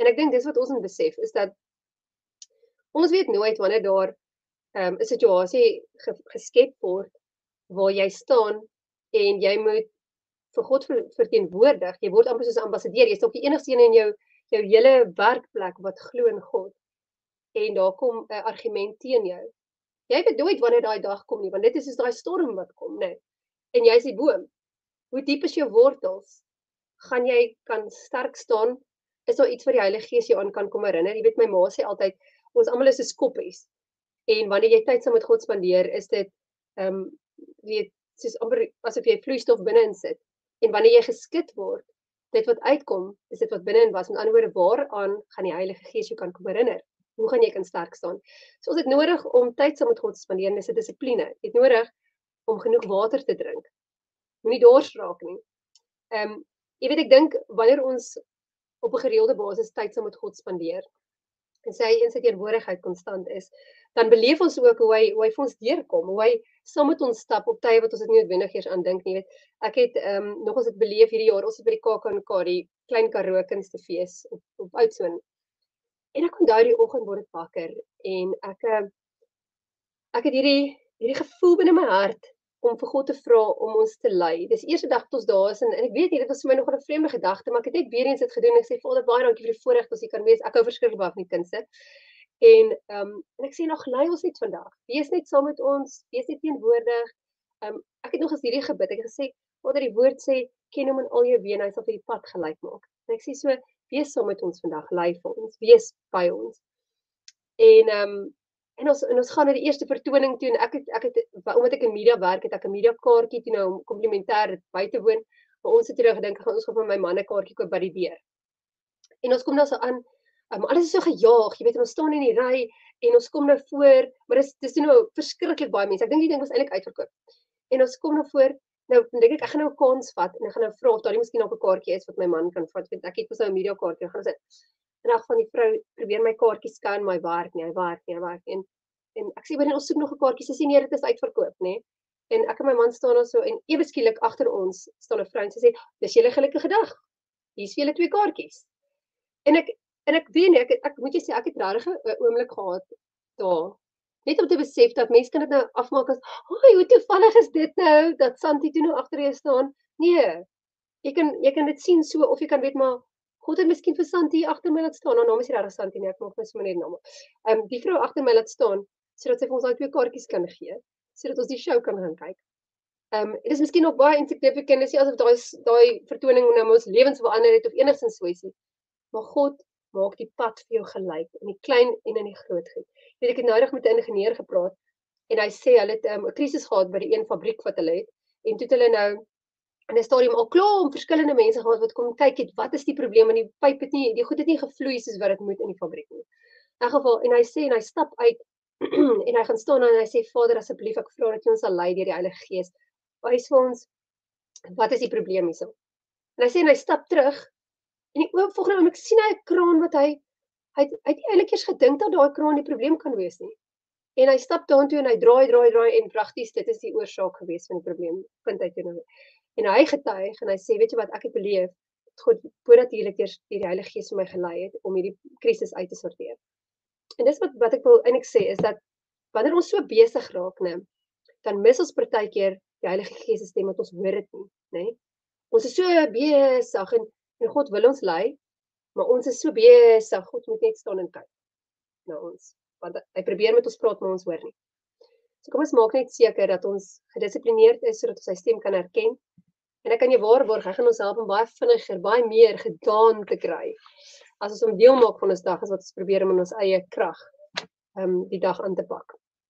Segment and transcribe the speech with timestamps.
[0.00, 1.52] En ek dink dis wat ons moet besef is dat
[2.96, 7.12] ons weet nooit wanneer daar ehm, 'n um, situasie ge, geskep word
[7.68, 8.62] waar jy staan
[9.12, 9.88] en jy moet
[10.56, 11.98] vir God ver, verteenwoordig.
[12.02, 13.06] Jy word amper soos 'n ambassadeur.
[13.06, 14.10] Jy's ook die enigste een in jou
[14.50, 16.72] jou hele werkplek wat glo in God.
[17.54, 19.44] En daar kom 'n argument teen jou.
[20.10, 22.72] Jy weet nooit wanneer daai dag kom nie, want dit is soos daai storm wat
[22.74, 23.06] kom, né?
[23.06, 23.20] Nee.
[23.70, 24.48] En jy's die boom.
[25.10, 26.42] Hoe diep is jou wortels?
[27.08, 28.78] Gaan jy kan sterk staan?
[29.28, 31.16] Is daar iets wat die Heilige Gees jou aan kan kom herinner?
[31.16, 32.16] Jy weet my ma sê altyd
[32.58, 33.64] ons almal is soos koppies.
[34.30, 36.30] En wanneer jy tyd saam met God spandeer, is dit
[36.80, 37.08] ehm um,
[37.66, 40.18] weet soos amper asof jy vloeistof binne in sit.
[40.64, 41.84] En wanneer jy geskit word,
[42.36, 44.10] dit wat uitkom, is dit wat binne in was.
[44.10, 46.82] Met ander woorde, waaraan gaan die Heilige Gees jou kan kom herinner?
[47.20, 48.20] Hoe gaan jy kan sterk staan?
[48.60, 51.26] So ons het nodig om tyd saam met God te spandeer, dis 'n dissipline.
[51.40, 51.90] Jy het nodig
[52.46, 53.66] om genoeg water te drink.
[54.44, 55.38] Moenie dors raak nie.
[56.14, 56.44] Ehm um,
[56.80, 58.16] jy weet ek dink wanneer ons
[58.80, 60.84] op 'n gereelde basis tyd saam met God spandeer
[61.68, 63.50] en sy in sy teenwoordigheid konstant is,
[63.98, 66.30] dan beleef ons ook hoe hy hoe hy vir ons deurkom, hoe hy
[66.68, 69.18] saam met ons stap op tye wat ons dit nie noodwendig eers aan dink nie.
[69.18, 71.76] Jy weet, ek het ehm um, nog ons het beleef hierdie jaar, ons het by
[71.76, 72.08] die KAK
[72.48, 75.18] die klein Karoo kunstefees op op Oudtshoorn.
[76.16, 77.74] En ek onthou die oggend word ek wakker
[78.16, 78.90] en ek ehm,
[80.16, 83.96] ek het hierdie hierdie gevoel binne my hart om vir God te vra om ons
[84.04, 84.46] te lei.
[84.50, 86.52] Dis eerste dag tot ons daar is en, en ek weet nie dit was vir
[86.52, 88.58] my nog 'n vreemde gedagte, maar ek het net weer eens dit gedoen.
[88.60, 90.42] Ek sê Vader, baie dankie vir die voorreg dat jy kan wees.
[90.44, 91.64] Ek hou verskriklik baie van die kindse.
[92.40, 94.72] En ehm um, en ek sê nog lei ons net vandag.
[94.88, 97.08] Wees net saam met ons, wees net teenwoordig.
[97.64, 98.90] Ehm um, ek het nog as hierdie gebid.
[98.90, 101.70] Ek het gesê Vader, die woord sê ken hom in al jou weë en hy
[101.72, 102.84] sal vir die pad gelyk maak.
[103.08, 103.56] En ek sê so
[103.90, 106.60] wees saam met ons vandag, lei vir ons, wees by ons.
[107.60, 108.20] En ehm um,
[108.80, 111.18] en ons en ons gaan na die eerste vertoning toe en ek het ek het
[111.54, 114.86] omdat ek in media werk het ek 'n media kaartjie toe nou om komplementêr by
[114.88, 115.20] te woon.
[115.62, 117.80] Maar ons het terug gedink gaan ons gaan vir my man 'n kaartjie koop by
[117.86, 118.18] die deur.
[119.24, 120.00] En ons kom dan so aan
[120.54, 122.70] um, alles is so gejaag, jy weet ons staan in die ry
[123.06, 126.04] en ons kom nou voor, maar dis dis nou verskriklik baie mense.
[126.04, 127.10] Ek dink die ding was eintlik uitverkoop.
[127.70, 128.56] En ons kom nou voor,
[128.90, 131.02] nou dink ek ek gaan nou 'n kans vat en ek gaan nou vra of
[131.02, 133.30] daar nie miskien nog 'n kaartjie is wat my man kan vat want ek het
[133.30, 134.34] mos nou 'n media kaartjie gaan sê.
[135.04, 138.16] En dan van die vrou probeer my kaartjie scan, my werk nie, hy werk nie,
[138.16, 138.58] hy werk nie.
[138.58, 138.66] En
[139.20, 141.54] en ek sê wanneer ons soek nog 'n kaartjie, sy sê nee, dit is uitverkoop,
[141.66, 141.82] nê.
[142.30, 145.30] En ek en my man staan daar so en ewe skielik agter ons staan 'n
[145.32, 146.92] vrou en sy sê dis julle gelukkige dag.
[147.56, 148.64] Hier's vir julle twee kaartjies.
[149.46, 149.74] En ek
[150.08, 152.86] En ek weet nie, ek ek moet jy sê ek het regtig 'n oomblik gehad
[153.42, 153.68] daar.
[154.28, 156.18] Net om te besef dat mense kan dit nou afmaak as,
[156.54, 160.44] "Ag, hoe toevallig is dit nou dat Santi toe nou agter jou staan." Nee.
[161.04, 162.98] Jy kan jy kan dit sien so of jy kan weet maar
[163.50, 165.18] God het miskien vir Santi agter my laat staan.
[165.18, 166.92] Haar naam is regtig Santi nie, ek mag net sommer net naam.
[167.48, 168.84] Ehm um, die vrou agter my laat staan
[169.20, 170.76] sodat sy vir ons daai twee kaartjies kan gee,
[171.18, 172.36] sodat ons die show kan gaan kyk.
[173.16, 175.34] Ehm um, dit is miskien nog baie insignificant, dis nie asof daai
[175.66, 178.52] daai vertoning nou ons lewens verander het of enigsins so ietsie.
[179.16, 179.58] Maar God
[179.98, 182.86] maak die pad vir jou gelyk in die klein en in die groot goed.
[183.18, 184.78] Weet ek het noudig met 'n ingenieur gepraat
[185.34, 187.82] en hy sê hulle het ehm, 'n um, krisis gehad by die een fabriek wat
[187.82, 188.08] hulle het
[188.46, 189.10] en toe het hulle nou
[189.90, 192.84] in 'n stadium al klaar om verskillende mense gehad wat kom kyk het wat is
[192.84, 195.40] die probleem met die pyp het nie die goed het nie gevloei soos wat dit
[195.40, 196.24] moet in die fabriek nie.
[196.80, 198.40] In elk geval en hy sê en hy stap uit
[199.28, 201.74] en hy gaan staan en hy sê Vader asseblief ek vra dat U ons sal
[201.76, 202.72] lei deur die Heilige Gees.
[203.26, 203.86] Wys vir ons
[204.76, 205.72] wat is die probleem hierso.
[206.38, 207.38] En hy sê en hy stap terug
[208.18, 210.06] En die oop volgende oomblik sien hy 'n kraan wat hy
[210.78, 213.52] hy hy het eintlik eers gedink dat daai kraan die probleem kan wees nie.
[214.22, 217.38] En hy stap daartoe en hy draai draai draai en pragties dit is die oorsaak
[217.42, 218.16] gewees van die probleem.
[218.48, 218.98] Punt uit en
[219.58, 221.70] en hy getuig en hy sê weet jy wat ek het beleef
[222.20, 225.96] God voordatielik eers die Heilige Gees vir my gelei het om hierdie krisis uit te
[225.96, 226.36] sorteer.
[227.18, 228.80] En dis wat wat ek wil eintlik sê is dat
[229.36, 230.74] wanneer ons so besig raak, né,
[231.46, 234.46] dan mis ons partykeer die Heilige Gees se stem wat ons hoor dit nie,
[234.76, 234.84] né?
[235.50, 237.08] Ons is so besig en
[237.40, 238.24] En God wil ons lei,
[238.96, 241.28] maar ons is so besig, God moet net staan en kyk
[242.10, 242.50] na ons.
[242.84, 244.52] Want hy probeer met ons praat, maar ons hoor nie.
[245.40, 248.76] So kom ons maak net seker dat ons gedissiplineerd is sodat ons sy stem kan
[248.76, 249.14] herken.
[249.86, 253.24] En ek kan jou waarborg, hy gaan ons help om baie vinniger, baie meer gedaan
[253.28, 253.72] te kry.
[254.44, 256.52] As ons om deel maak van ons dag as wat ons probeer om in ons
[256.60, 257.20] eie krag
[258.00, 259.16] um die dag aan te pak.